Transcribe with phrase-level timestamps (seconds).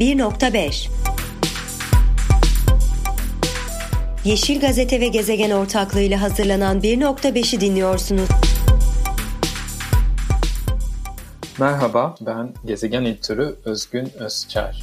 [0.00, 0.88] 1.5
[4.24, 8.28] Yeşil Gazete ve Gezegen ortaklığıyla hazırlanan 1.5'i dinliyorsunuz.
[11.58, 14.82] Merhaba, ben Gezegen Editörü Özgün Özçer.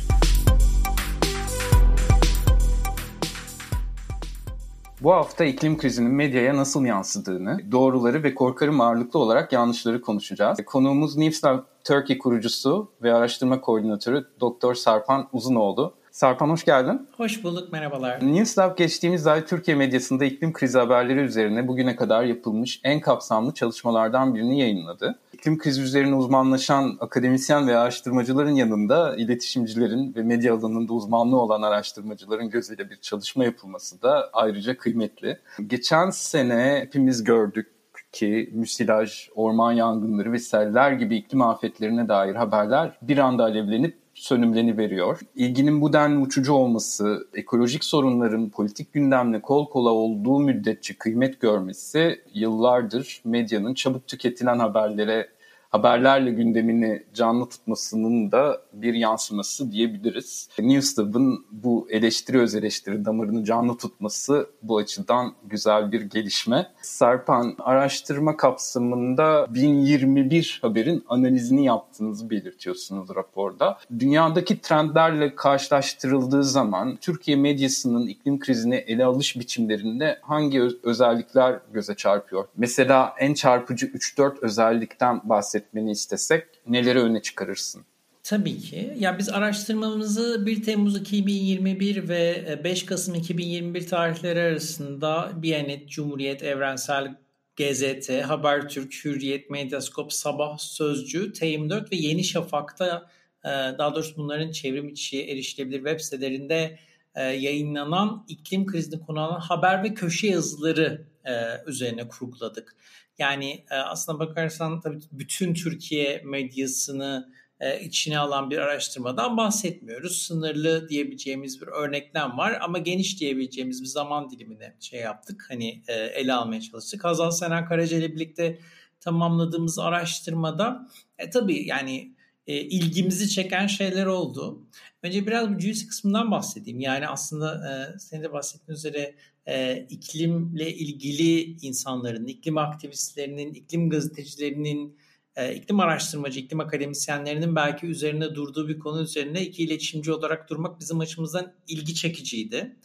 [5.01, 10.59] Bu hafta iklim krizinin medyaya nasıl yansıdığını, doğruları ve korkarım ağırlıklı olarak yanlışları konuşacağız.
[10.65, 15.93] Konuğumuz Newslav Turkey kurucusu ve araştırma koordinatörü Doktor Sarpan Uzunoğlu.
[16.11, 17.07] Sarpan hoş geldin.
[17.17, 18.19] Hoş bulduk, merhabalar.
[18.33, 24.35] Newslab geçtiğimiz ay Türkiye medyasında iklim krizi haberleri üzerine bugüne kadar yapılmış en kapsamlı çalışmalardan
[24.35, 25.19] birini yayınladı.
[25.47, 32.49] İklim krizi üzerine uzmanlaşan akademisyen ve araştırmacıların yanında iletişimcilerin ve medya alanında uzmanlığı olan araştırmacıların
[32.49, 35.39] gözüyle bir çalışma yapılması da ayrıca kıymetli.
[35.67, 37.67] Geçen sene hepimiz gördük
[38.11, 44.77] ki müsilaj, orman yangınları ve seller gibi iklim afetlerine dair haberler bir anda alevlenip sönümleni
[44.77, 45.19] veriyor.
[45.35, 52.21] İlginin bu denli uçucu olması, ekolojik sorunların politik gündemle kol kola olduğu müddetçe kıymet görmesi
[52.33, 55.36] yıllardır medyanın çabuk tüketilen haberlere
[55.69, 60.49] haberlerle gündemini canlı tutmasının da bir yansıması diyebiliriz.
[60.59, 66.67] Newstab'ın bu eleştiri öz eleştiri damarını canlı tutması bu açıdan güzel bir gelişme.
[66.81, 73.77] Serpan araştırma kapsamında 1021 haberin analizini yaptığınızı belirtiyorsunuz raporda.
[73.99, 82.45] Dünyadaki trendlerle karşılaştırıldığı zaman Türkiye medyasının iklim krizini ele alış biçimlerinde hangi özellikler göze çarpıyor?
[82.57, 87.85] Mesela en çarpıcı 3-4 özellikten bahsetmek etmeni istesek neleri öne çıkarırsın?
[88.23, 88.93] Tabii ki.
[88.99, 97.15] Ya biz araştırmamızı 1 Temmuz 2021 ve 5 Kasım 2021 tarihleri arasında Biyanet, Cumhuriyet, Evrensel
[97.55, 103.09] GZT, Habertürk, Hürriyet, Medyaskop, Sabah, Sözcü, T24 ve Yeni Şafak'ta
[103.45, 106.79] e, daha doğrusu bunların çevrim içi erişilebilir web sitelerinde
[107.15, 111.31] e, yayınlanan iklim krizini konu alan haber ve köşe yazıları e,
[111.67, 112.75] üzerine kurguladık.
[113.19, 120.21] Yani e, aslına bakarsan tabii bütün Türkiye medyasını e, içine alan bir araştırmadan bahsetmiyoruz.
[120.21, 125.45] Sınırlı diyebileceğimiz bir örneklem var ama geniş diyebileceğimiz bir zaman dilimine şey yaptık.
[125.49, 127.03] Hani e, ele almaya çalıştık.
[127.03, 128.59] Hazal Senen Karaca ile birlikte
[128.99, 132.17] tamamladığımız araştırmada e, tabii yani
[132.47, 134.67] e, ilgimizi çeken şeyler oldu.
[135.07, 136.79] Önce biraz bu juicy kısmından bahsedeyim.
[136.79, 144.97] Yani aslında e, senin de bahsettiğin üzere e, iklimle ilgili insanların, iklim aktivistlerinin, iklim gazetecilerinin,
[145.35, 150.79] e, iklim araştırmacı, iklim akademisyenlerinin belki üzerine durduğu bir konu üzerine iki iletişimci olarak durmak
[150.79, 152.75] bizim açımızdan ilgi çekiciydi.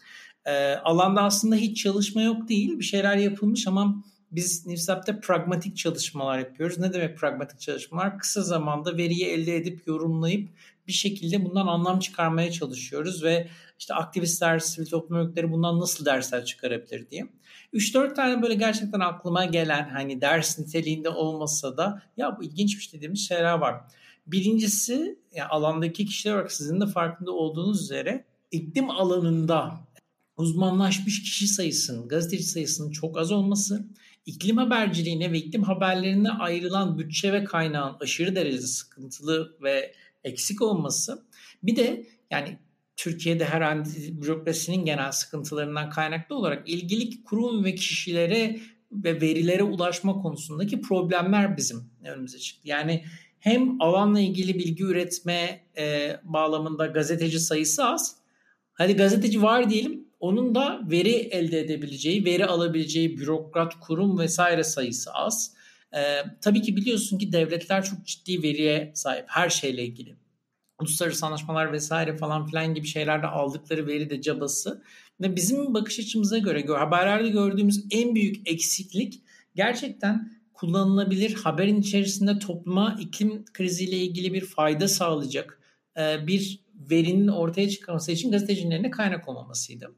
[0.44, 6.38] E, alanda aslında hiç çalışma yok değil, bir şeyler yapılmış ama biz Nifsap'ta pragmatik çalışmalar
[6.38, 6.78] yapıyoruz.
[6.78, 8.18] Ne demek pragmatik çalışmalar?
[8.18, 10.48] Kısa zamanda veriyi elde edip yorumlayıp
[10.86, 13.48] bir şekilde bundan anlam çıkarmaya çalışıyoruz ve
[13.78, 17.26] işte aktivistler, sivil toplum örgütleri bundan nasıl dersler çıkarabilir diye.
[17.74, 23.28] 3-4 tane böyle gerçekten aklıma gelen hani ders niteliğinde olmasa da ya bu ilginçmiş dediğimiz
[23.28, 23.80] şeyler var.
[24.26, 29.80] Birincisi yani alandaki kişiler olarak sizin de farkında olduğunuz üzere iklim alanında
[30.36, 33.86] uzmanlaşmış kişi sayısının, gazeteci sayısının çok az olması,
[34.26, 39.94] iklim haberciliğine ve iklim haberlerine ayrılan bütçe ve kaynağın aşırı derecede sıkıntılı ve
[40.24, 41.26] eksik olması.
[41.62, 42.58] Bir de yani
[42.96, 48.60] Türkiye'de herhangi bürokrasinin genel sıkıntılarından kaynaklı olarak ilgili kurum ve kişilere
[48.92, 52.68] ve verilere ulaşma konusundaki problemler bizim önümüze çıktı.
[52.68, 53.04] Yani
[53.38, 58.16] hem alanla ilgili bilgi üretme e, bağlamında gazeteci sayısı az.
[58.72, 60.08] Hadi gazeteci var diyelim.
[60.22, 65.54] Onun da veri elde edebileceği, veri alabileceği bürokrat, kurum vesaire sayısı az.
[65.94, 66.00] E,
[66.40, 70.16] tabii ki biliyorsun ki devletler çok ciddi veriye sahip her şeyle ilgili.
[70.80, 74.82] Uluslararası anlaşmalar vesaire falan filan gibi şeylerde aldıkları veri de cabası.
[75.20, 79.22] Ve bizim bakış açımıza göre haberlerde gördüğümüz en büyük eksiklik
[79.54, 85.60] gerçekten kullanılabilir haberin içerisinde topluma iklim kriziyle ilgili bir fayda sağlayacak
[86.26, 86.60] bir
[86.90, 89.92] verinin ortaya çıkması için gazetecilerin kaynak olmamasıydı.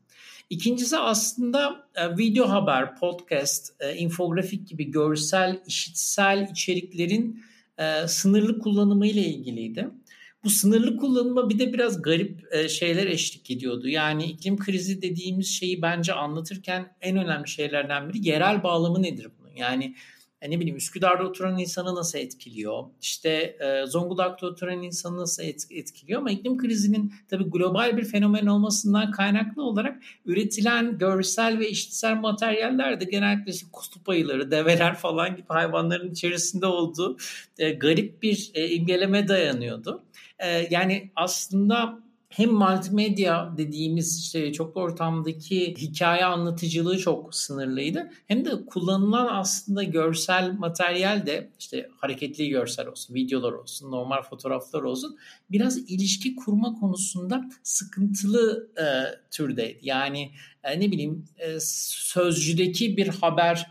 [0.50, 7.42] İkincisi aslında e, video haber, podcast, e, infografik gibi görsel, işitsel içeriklerin
[7.78, 9.88] e, sınırlı kullanımı ile ilgiliydi.
[10.44, 13.88] Bu sınırlı kullanıma bir de biraz garip şeyler eşlik ediyordu.
[13.88, 19.56] Yani iklim krizi dediğimiz şeyi bence anlatırken en önemli şeylerden biri yerel bağlamı nedir bunun?
[19.56, 19.94] Yani
[20.50, 22.84] ne bileyim Üsküdar'da oturan insanı nasıl etkiliyor?
[23.00, 26.20] İşte e, Zonguldak'ta oturan insanı nasıl etkiliyor?
[26.20, 33.00] Ama iklim krizinin tabii global bir fenomen olmasından kaynaklı olarak üretilen görsel ve işitsel materyaller
[33.00, 37.16] de genellikle işte kutup ayıları, develer falan gibi hayvanların içerisinde olduğu
[37.58, 40.02] e, garip bir e, imgeleme dayanıyordu.
[40.38, 42.03] E, yani aslında
[42.36, 48.10] hem multimedya dediğimiz işte çok ortamdaki hikaye anlatıcılığı çok sınırlıydı.
[48.26, 54.82] Hem de kullanılan aslında görsel materyal de işte hareketli görsel olsun, videolar olsun, normal fotoğraflar
[54.82, 55.18] olsun
[55.50, 58.86] biraz ilişki kurma konusunda sıkıntılı e,
[59.30, 59.78] türdeydi.
[59.82, 60.30] Yani
[60.64, 63.66] e, ne bileyim e, sözcüdeki bir haber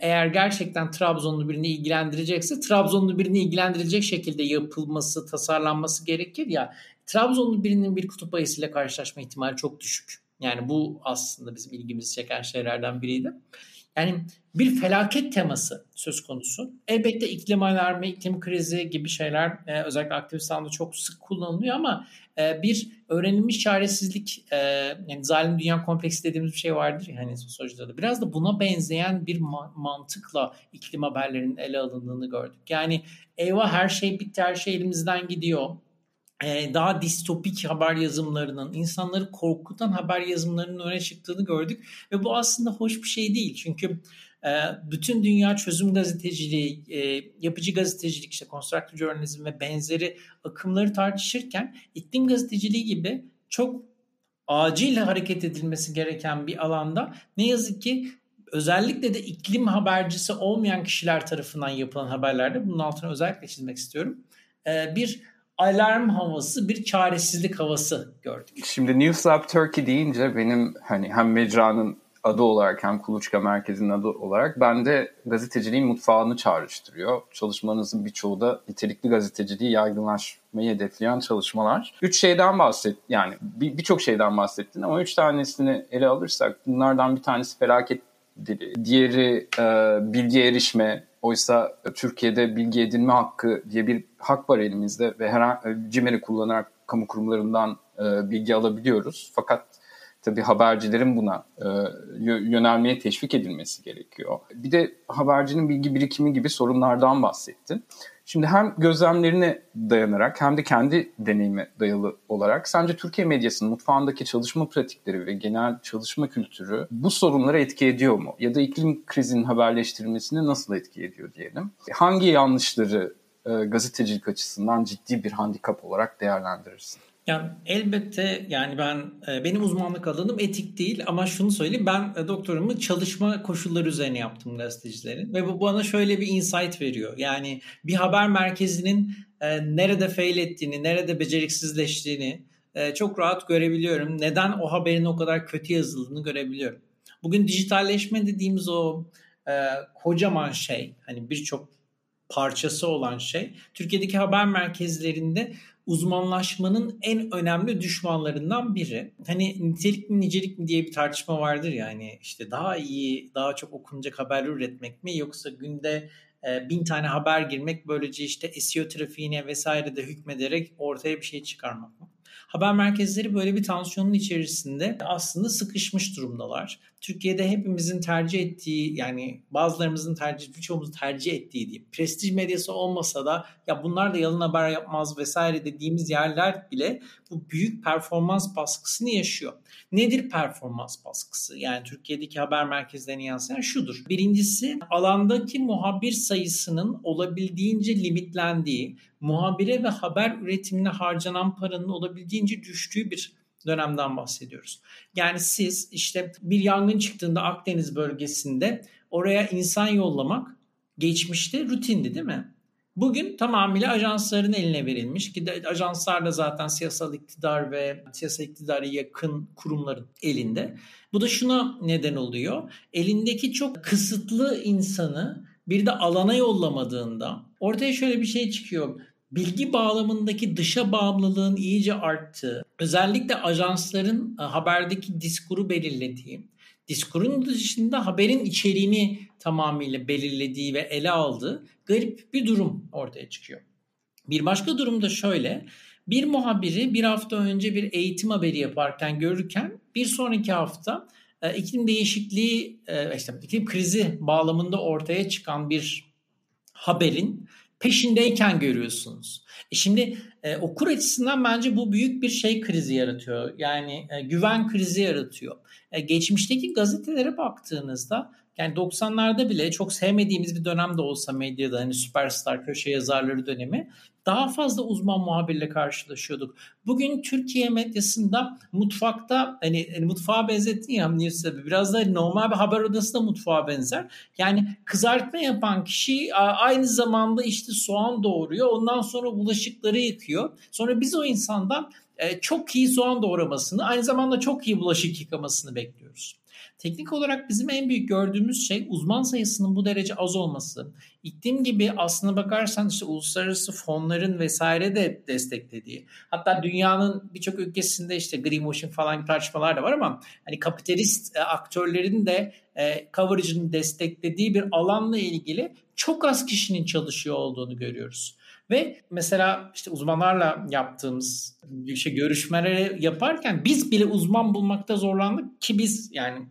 [0.00, 6.74] eğer gerçekten Trabzonlu birini ilgilendirecekse Trabzonlu birini ilgilendirecek şekilde yapılması, tasarlanması gerekir ya.
[7.06, 10.14] Trabzonlu birinin bir kutup ayısıyla karşılaşma ihtimali çok düşük.
[10.40, 13.32] Yani bu aslında bizim ilgimizi çeken şeylerden biriydi.
[13.96, 16.70] Yani bir felaket teması söz konusu.
[16.88, 22.06] Elbette iklim alarmı, iklim krizi gibi şeyler e, özellikle aktivist alanda çok sık kullanılıyor ama
[22.38, 24.56] e, bir öğrenilmiş çaresizlik, e,
[25.08, 27.96] yani zalim dünya kompleksi dediğimiz bir şey vardır ya hani sosyolojide de.
[27.96, 32.70] Biraz da buna benzeyen bir ma- mantıkla iklim haberlerinin ele alındığını gördük.
[32.70, 33.02] Yani
[33.38, 35.76] eyvah her şey bitti, her şey elimizden gidiyor
[36.74, 41.86] daha distopik haber yazımlarının, insanları korkutan haber yazımlarının öne çıktığını gördük.
[42.12, 43.54] Ve bu aslında hoş bir şey değil.
[43.54, 44.00] Çünkü
[44.44, 44.50] e,
[44.90, 52.26] bütün dünya çözüm gazeteciliği, e, yapıcı gazetecilik, işte constructive journalism ve benzeri akımları tartışırken iklim
[52.26, 53.84] gazeteciliği gibi çok
[54.46, 58.08] acil hareket edilmesi gereken bir alanda ne yazık ki
[58.52, 64.18] özellikle de iklim habercisi olmayan kişiler tarafından yapılan haberlerde bunun altını özellikle çizmek istiyorum.
[64.66, 65.22] Bir
[65.58, 68.64] alarm havası, bir çaresizlik havası gördük.
[68.64, 74.08] Şimdi News Lab Turkey deyince benim hani hem mecranın adı olarak hem Kuluçka Merkezi'nin adı
[74.08, 77.22] olarak bende gazeteciliğin mutfağını çağrıştırıyor.
[77.32, 81.94] Çalışmanızın birçoğu da nitelikli gazeteciliği yaygınlaşmayı hedefleyen çalışmalar.
[82.02, 87.22] Üç şeyden bahset, yani birçok bir şeyden bahsettin ama üç tanesini ele alırsak bunlardan bir
[87.22, 88.02] tanesi felaket
[88.84, 89.64] diğeri e,
[90.12, 95.58] bilgi erişme, Oysa Türkiye'de bilgi edinme hakkı diye bir hak var elimizde ve her
[95.88, 99.32] CİMER'i kullanarak kamu kurumlarından e, bilgi alabiliyoruz.
[99.34, 99.66] Fakat
[100.22, 101.66] tabii habercilerin buna e,
[102.24, 104.38] yönelmeye teşvik edilmesi gerekiyor.
[104.54, 107.84] Bir de habercinin bilgi birikimi gibi sorunlardan bahsettin.
[108.28, 114.68] Şimdi hem gözlemlerine dayanarak hem de kendi deneyime dayalı olarak sence Türkiye medyasının mutfağındaki çalışma
[114.68, 118.36] pratikleri ve genel çalışma kültürü bu sorunlara etki ediyor mu?
[118.38, 121.70] Ya da iklim krizinin haberleştirilmesine nasıl etki ediyor diyelim?
[121.92, 123.14] Hangi yanlışları
[123.44, 127.02] e, gazetecilik açısından ciddi bir handikap olarak değerlendirirsin?
[127.26, 128.96] Yani elbette yani ben
[129.28, 134.18] e, benim uzmanlık alanım etik değil ama şunu söyleyeyim ben e, doktorumu çalışma koşulları üzerine
[134.18, 137.18] yaptım gazetecilerin ve bu bana şöyle bir insight veriyor.
[137.18, 142.46] Yani bir haber merkezinin e, nerede fail ettiğini, nerede beceriksizleştiğini
[142.94, 144.20] çok rahat görebiliyorum.
[144.20, 146.80] Neden o haberin o kadar kötü yazıldığını görebiliyorum.
[147.22, 149.04] Bugün dijitalleşme dediğimiz o
[149.94, 151.68] kocaman şey hani birçok
[152.28, 155.52] parçası olan şey Türkiye'deki haber merkezlerinde
[155.86, 159.12] uzmanlaşmanın en önemli düşmanlarından biri.
[159.26, 163.56] Hani nitelik mi nicelik mi diye bir tartışma vardır ya hani işte daha iyi, daha
[163.56, 166.10] çok okunacak haber üretmek mi yoksa günde
[166.48, 171.42] e, bin tane haber girmek böylece işte SEO trafiğine vesaire de hükmederek ortaya bir şey
[171.42, 172.08] çıkarmak mı?
[172.56, 176.80] Haber merkezleri böyle bir tansiyonun içerisinde aslında sıkışmış durumdalar.
[177.00, 183.46] Türkiye'de hepimizin tercih ettiği yani bazılarımızın tercih, birçoğumuzun tercih ettiği diye prestij medyası olmasa da
[183.66, 189.52] ya bunlar da yalın haber yapmaz vesaire dediğimiz yerler bile bu büyük performans baskısını yaşıyor.
[189.92, 191.58] Nedir performans baskısı?
[191.58, 194.04] Yani Türkiye'deki haber merkezlerine yansıyan şudur.
[194.08, 203.32] Birincisi alandaki muhabir sayısının olabildiğince limitlendiği, muhabire ve haber üretimine harcanan paranın olabildiğince düştüğü bir
[203.66, 204.80] dönemden bahsediyoruz.
[205.14, 210.48] Yani siz işte bir yangın çıktığında Akdeniz bölgesinde oraya insan yollamak
[210.98, 212.52] geçmişte rutindi değil mi?
[212.96, 218.86] Bugün tamamıyla ajansların eline verilmiş ki de ajanslar da zaten siyasal iktidar ve siyasal iktidara
[218.86, 220.76] yakın kurumların elinde.
[221.12, 222.72] Bu da şuna neden oluyor.
[222.92, 230.56] Elindeki çok kısıtlı insanı bir de alana yollamadığında ortaya şöyle bir şey çıkıyor bilgi bağlamındaki
[230.56, 236.48] dışa bağımlılığın iyice arttığı, özellikle ajansların e, haberdeki diskuru belirlediği,
[236.88, 243.60] diskurun dışında haberin içeriğini tamamıyla belirlediği ve ele aldığı garip bir durum ortaya çıkıyor.
[244.28, 245.66] Bir başka durum da şöyle.
[246.08, 251.08] Bir muhabiri bir hafta önce bir eğitim haberi yaparken görürken bir sonraki hafta
[251.42, 256.12] e, iklim değişikliği, e, işte iklim krizi bağlamında ortaya çıkan bir
[256.72, 259.44] haberin peşindeyken görüyorsunuz.
[259.72, 263.54] E şimdi e, okur açısından bence bu büyük bir şey krizi yaratıyor.
[263.58, 265.56] Yani e, güven krizi yaratıyor.
[265.92, 271.94] E, geçmişteki gazetelere baktığınızda Yani 90'larda bile çok sevmediğimiz bir dönem de olsa medyada hani
[271.94, 273.90] süperstar köşe yazarları dönemi
[274.26, 276.56] daha fazla uzman muhabirle karşılaşıyorduk.
[276.86, 281.18] Bugün Türkiye medyasında mutfakta hani, hani mutfağa benzettin ya
[281.66, 284.06] biraz da normal bir haber odası da mutfağa benzer.
[284.38, 288.68] Yani kızartma yapan kişi aynı zamanda işte soğan doğuruyor.
[288.68, 290.58] Ondan sonra bulaşıkları yıkıyor.
[290.70, 295.74] Sonra biz o insandan e, çok iyi soğan doğramasını aynı zamanda çok iyi bulaşık yıkamasını
[295.74, 296.36] bekliyoruz.
[296.78, 300.92] Teknik olarak bizim en büyük gördüğümüz şey uzman sayısının bu derece az olması.
[301.22, 306.06] İklim gibi aslına bakarsan işte uluslararası fonların vesaire de desteklediği.
[306.30, 312.26] Hatta dünyanın birçok ülkesinde işte greenwashing falan tartışmalar da var ama hani kapitalist e, aktörlerin
[312.26, 318.36] de e, coverage'ını desteklediği bir alanla ilgili çok az kişinin çalışıyor olduğunu görüyoruz.
[318.70, 326.10] Ve mesela işte uzmanlarla yaptığımız işte görüşmeleri yaparken biz bile uzman bulmakta zorlandık ki biz
[326.12, 326.46] yani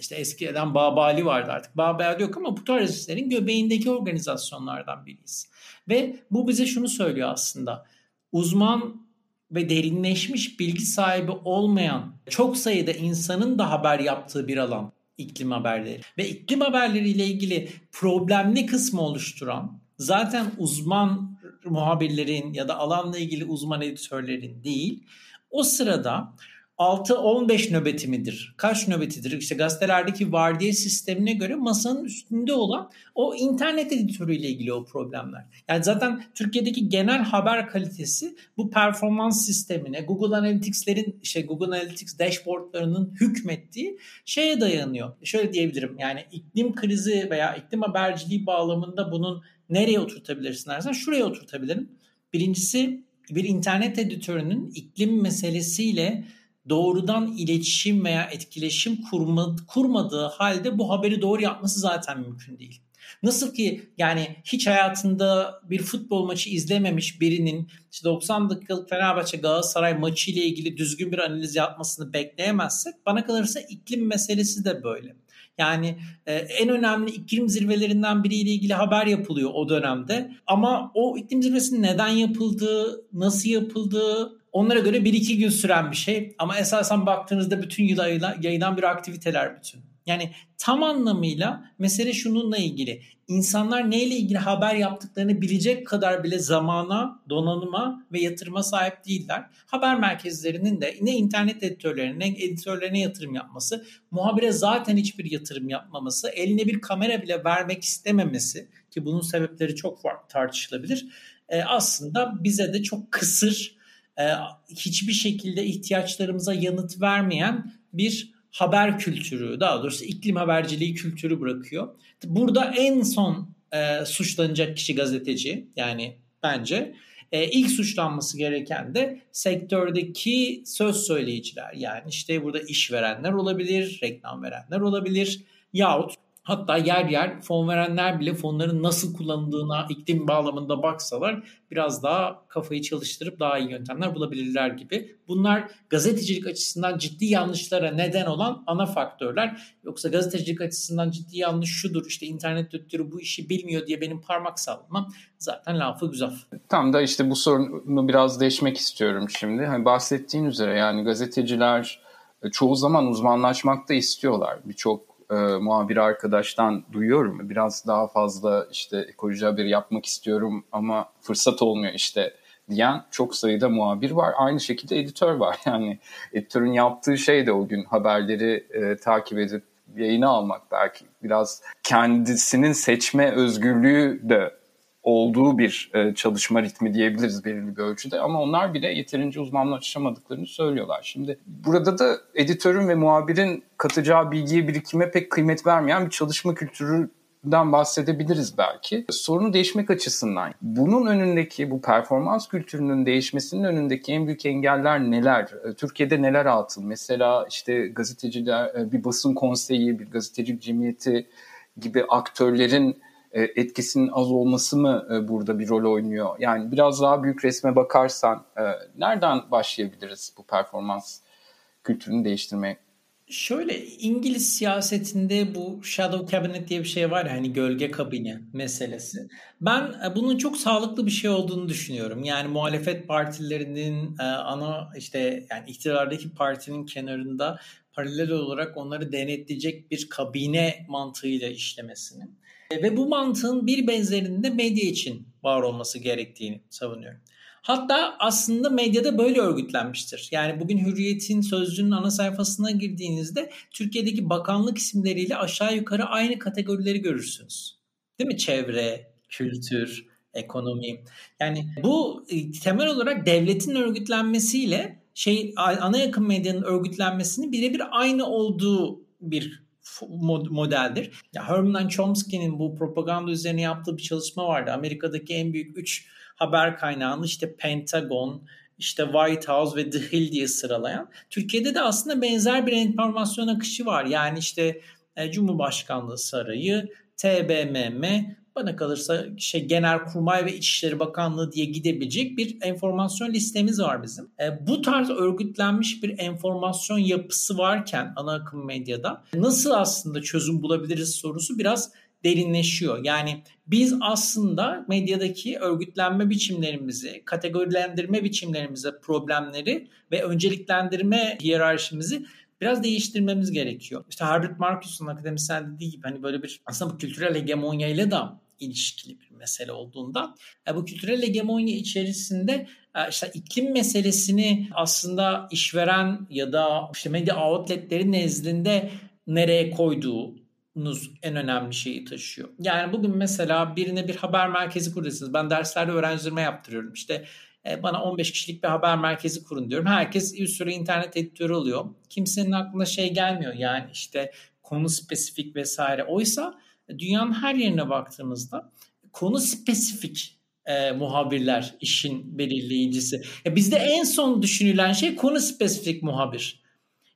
[0.00, 1.76] işte eskiden Babali vardı artık.
[1.76, 5.50] Babali yok ama bu tarz işlerin göbeğindeki organizasyonlardan biriyiz.
[5.88, 7.86] Ve bu bize şunu söylüyor aslında.
[8.32, 9.08] Uzman
[9.50, 16.00] ve derinleşmiş bilgi sahibi olmayan çok sayıda insanın da haber yaptığı bir alan iklim haberleri.
[16.18, 23.44] Ve iklim haberleri ile ilgili problemli kısmı oluşturan zaten uzman muhabirlerin ya da alanla ilgili
[23.44, 25.04] uzman editörlerin değil.
[25.50, 26.32] O sırada
[26.78, 28.54] 6-15 nöbeti midir?
[28.56, 29.32] Kaç nöbetidir?
[29.32, 35.44] İşte gazetelerdeki vardiya sistemine göre masanın üstünde olan o internet editörüyle ilgili o problemler.
[35.68, 43.14] Yani zaten Türkiye'deki genel haber kalitesi bu performans sistemine, Google Analytics'lerin işte Google Analytics dashboardlarının
[43.20, 45.12] hükmettiği şeye dayanıyor.
[45.24, 51.88] Şöyle diyebilirim yani iklim krizi veya iklim haberciliği bağlamında bunun nereye oturtabilirsin dersen şuraya oturtabilirim.
[52.32, 56.24] Birincisi bir internet editörünün iklim meselesiyle
[56.68, 62.80] doğrudan iletişim veya etkileşim kurma, kurmadığı halde bu haberi doğru yapması zaten mümkün değil.
[63.22, 69.98] Nasıl ki yani hiç hayatında bir futbol maçı izlememiş birinin işte 90 dakikalık Fenerbahçe Galatasaray
[69.98, 75.16] maçı ile ilgili düzgün bir analiz yapmasını bekleyemezsek bana kalırsa iklim meselesi de böyle.
[75.58, 80.32] Yani e, en önemli iklim zirvelerinden biriyle ilgili haber yapılıyor o dönemde.
[80.46, 86.34] Ama o iklim zirvesinin neden yapıldığı, nasıl yapıldığı, onlara göre 1-2 gün süren bir şey.
[86.38, 87.98] Ama esasen baktığınızda bütün yıl
[88.42, 89.80] yayılan bir aktiviteler bütün.
[90.08, 93.02] Yani tam anlamıyla mesele şununla ilgili.
[93.28, 99.46] İnsanlar neyle ilgili haber yaptıklarını bilecek kadar bile zamana, donanıma ve yatırıma sahip değiller.
[99.66, 106.28] Haber merkezlerinin de ne internet editörlerine ne editörlerine yatırım yapması, muhabire zaten hiçbir yatırım yapmaması,
[106.28, 111.06] eline bir kamera bile vermek istememesi ki bunun sebepleri çok farklı tartışılabilir.
[111.48, 113.77] E, aslında bize de çok kısır,
[114.70, 121.88] hiçbir şekilde ihtiyaçlarımıza yanıt vermeyen bir haber kültürü, daha doğrusu iklim haberciliği kültürü bırakıyor.
[122.24, 126.94] Burada en son e, suçlanacak kişi gazeteci yani bence.
[127.32, 131.72] E, ilk suçlanması gereken de sektördeki söz söyleyiciler.
[131.76, 136.14] Yani işte burada işverenler olabilir, reklam verenler olabilir yahut
[136.48, 142.82] Hatta yer yer fon verenler bile fonların nasıl kullanıldığına iklim bağlamında baksalar biraz daha kafayı
[142.82, 145.16] çalıştırıp daha iyi yöntemler bulabilirler gibi.
[145.28, 149.74] Bunlar gazetecilik açısından ciddi yanlışlara neden olan ana faktörler.
[149.84, 154.60] Yoksa gazetecilik açısından ciddi yanlış şudur işte internet editörü bu işi bilmiyor diye benim parmak
[154.60, 156.30] sallamam zaten lafı güzel.
[156.68, 159.64] Tam da işte bu sorunu biraz değişmek istiyorum şimdi.
[159.66, 162.00] Hani bahsettiğin üzere yani gazeteciler
[162.42, 164.58] e, çoğu zaman uzmanlaşmak da istiyorlar.
[164.64, 167.50] Birçok e, muhabir arkadaştan duyuyorum.
[167.50, 172.34] Biraz daha fazla işte ekoloji haberi yapmak istiyorum ama fırsat olmuyor işte
[172.70, 174.34] diyen çok sayıda muhabir var.
[174.36, 175.56] Aynı şekilde editör var.
[175.66, 175.98] Yani
[176.32, 179.62] editörün yaptığı şey de o gün haberleri e, takip edip
[179.96, 184.57] yayına almak belki biraz kendisinin seçme özgürlüğü de
[185.02, 191.00] olduğu bir e, çalışma ritmi diyebiliriz belirli bir ölçüde ama onlar bile yeterince uzmanlaşamadıklarını söylüyorlar.
[191.02, 197.72] Şimdi burada da editörün ve muhabirin katacağı bilgiye birikime pek kıymet vermeyen bir çalışma kültüründen
[197.72, 199.04] bahsedebiliriz belki.
[199.10, 205.48] Sorunu değişmek açısından bunun önündeki bu performans kültürünün değişmesinin önündeki en büyük engeller neler?
[205.64, 206.82] E, Türkiye'de neler atıl?
[206.82, 211.26] Mesela işte gazeteciler, e, bir basın konseyi, bir gazetecilik cemiyeti
[211.80, 216.36] gibi aktörlerin etkisinin az olması mı e, burada bir rol oynuyor?
[216.38, 218.62] Yani biraz daha büyük resme bakarsan e,
[218.98, 221.20] nereden başlayabiliriz bu performans
[221.84, 222.78] kültürünü değiştirmeye?
[223.30, 229.28] Şöyle İngiliz siyasetinde bu shadow cabinet diye bir şey var ya hani gölge kabine meselesi.
[229.60, 232.24] Ben bunun çok sağlıklı bir şey olduğunu düşünüyorum.
[232.24, 237.58] Yani muhalefet partilerinin ana işte yani iktidardaki partinin kenarında
[237.92, 242.28] paralel olarak onları denetleyecek bir kabine mantığıyla işlemesini e,
[242.72, 247.20] ve bu mantığın bir benzerinde medya için var olması gerektiğini savunuyorum.
[247.62, 250.28] Hatta aslında medyada böyle örgütlenmiştir.
[250.32, 257.78] Yani bugün Hürriyet'in sözcüğünün ana sayfasına girdiğinizde Türkiye'deki bakanlık isimleriyle aşağı yukarı aynı kategorileri görürsünüz.
[258.18, 258.38] Değil mi?
[258.38, 261.04] Çevre, kültür, ekonomi.
[261.40, 269.00] Yani bu e, temel olarak devletin örgütlenmesiyle şey ana yakın medyanın örgütlenmesinin birebir aynı olduğu
[269.20, 269.67] bir
[270.50, 271.10] modeldir.
[271.32, 274.72] Ya Herman Chomsky'nin bu propaganda üzerine yaptığı bir çalışma vardı.
[274.72, 278.42] Amerika'daki en büyük 3 haber kaynağını işte Pentagon,
[278.78, 281.10] işte White House ve The Hill diye sıralayan.
[281.30, 284.04] Türkiye'de de aslında benzer bir enformasyon akışı var.
[284.04, 284.80] Yani işte
[285.16, 293.28] e, Cumhurbaşkanlığı Sarayı, TBMM, bana kalırsa şey Genelkurmay ve İçişleri Bakanlığı diye gidebilecek bir enformasyon
[293.28, 294.30] listemiz var bizim.
[294.40, 301.14] E, bu tarz örgütlenmiş bir enformasyon yapısı varken ana akım medyada nasıl aslında çözüm bulabiliriz
[301.14, 301.92] sorusu biraz
[302.24, 303.04] derinleşiyor.
[303.04, 312.26] Yani biz aslında medyadaki örgütlenme biçimlerimizi, kategorilendirme biçimlerimizi, problemleri ve önceliklendirme hiyerarşimizi
[312.60, 314.04] biraz değiştirmemiz gerekiyor.
[314.10, 318.16] İşte Herbert Marcus'un akademisyen dediği gibi hani böyle bir aslında bu kültürel hegemonya ile de
[318.60, 320.34] ilişkili bir mesele olduğunda
[320.68, 327.44] e, bu kültürel hegemonya içerisinde e, işte iklim meselesini aslında işveren ya da işte medya
[327.44, 328.90] outletleri nezdinde
[329.26, 332.48] nereye koyduğunuz en önemli şeyi taşıyor.
[332.58, 335.34] Yani bugün mesela birine bir haber merkezi kuruyorsunuz.
[335.34, 336.92] Ben derslerde öğrencilerime yaptırıyorum.
[336.92, 337.24] İşte
[337.66, 339.86] e, bana 15 kişilik bir haber merkezi kurun diyorum.
[339.86, 341.84] Herkes bir sürü internet editörü oluyor.
[342.08, 346.04] Kimsenin aklına şey gelmiyor yani işte konu spesifik vesaire.
[346.04, 346.58] Oysa
[346.98, 348.72] dünyanın her yerine baktığımızda
[349.12, 353.22] konu spesifik e, muhabirler işin belirleyicisi.
[353.46, 356.62] E, bizde en son düşünülen şey konu spesifik muhabir.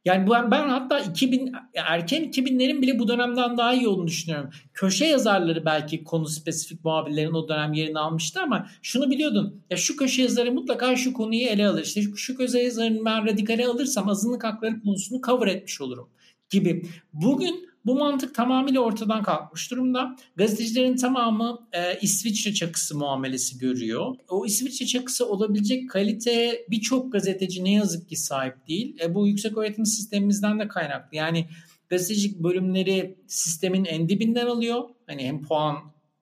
[0.05, 4.51] Yani ben, ben hatta 2000 erken 2000'lerin bile bu dönemden daha iyi olduğunu düşünüyorum.
[4.75, 9.63] Köşe yazarları belki konu spesifik muhabirlerin o dönem yerini almıştı ama şunu biliyordun.
[9.71, 11.83] Ya şu köşe yazarı mutlaka şu konuyu ele alır.
[11.83, 16.09] İşte şu, şu köşe yazarını ben radikale alırsam azınlık hakları konusunu cover etmiş olurum
[16.51, 16.87] gibi.
[17.13, 20.17] Bugün bu mantık tamamıyla ortadan kalkmış durumda.
[20.37, 24.15] Gazetecilerin tamamı e, İsviçre çakısı muamelesi görüyor.
[24.29, 28.97] O İsviçre çakısı olabilecek kaliteye birçok gazeteci ne yazık ki sahip değil.
[29.01, 31.17] E, bu yüksek öğretim sistemimizden de kaynaklı.
[31.17, 31.47] Yani
[31.91, 34.85] gazetecilik bölümleri sistemin en dibinden alıyor.
[35.07, 35.77] Hani hem puan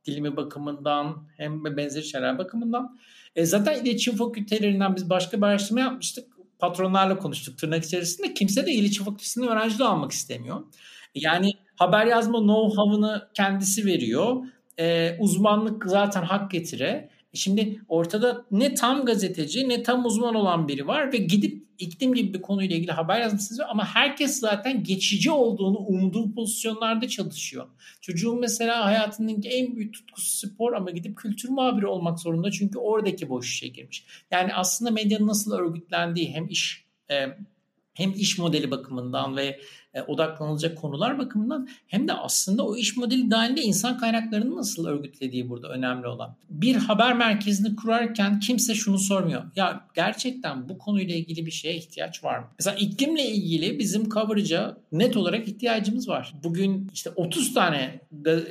[0.07, 2.99] dilimi bakımından hem benzeri şeyler bakımından.
[3.37, 6.27] E, zaten iletişim fakültelerinden biz başka bir araştırma yapmıştık.
[6.59, 8.35] Patronlarla konuştuk tırnak içerisinde.
[8.35, 10.65] Kimse de iletişim fakültesinde öğrenci almak istemiyor.
[11.15, 14.37] Yani haber yazma know-how'ını kendisi veriyor.
[14.79, 17.11] Ee, uzmanlık zaten hak getire.
[17.35, 22.35] Şimdi ortada ne tam gazeteci ne tam uzman olan biri var ve gidip iklim gibi
[22.35, 27.67] bir konuyla ilgili haber yazmışsınız ama herkes zaten geçici olduğunu umduğu pozisyonlarda çalışıyor.
[28.01, 33.29] Çocuğun mesela hayatının en büyük tutkusu spor ama gidip kültür muhabiri olmak zorunda çünkü oradaki
[33.29, 34.05] boş işe girmiş.
[34.31, 37.27] Yani aslında medyanın nasıl örgütlendiği hem iş e,
[37.95, 39.61] hem iş modeli bakımından ve
[39.95, 45.49] e, odaklanılacak konular bakımından hem de aslında o iş modeli dahilinde insan kaynaklarını nasıl örgütlediği
[45.49, 46.37] burada önemli olan.
[46.51, 49.43] Bir haber merkezini kurarken kimse şunu sormuyor.
[49.57, 52.47] Ya gerçekten bu konuyla ilgili bir şeye ihtiyaç var mı?
[52.59, 56.35] Mesela iklimle ilgili bizim coverage'a net olarak ihtiyacımız var.
[56.45, 58.01] Bugün işte 30 tane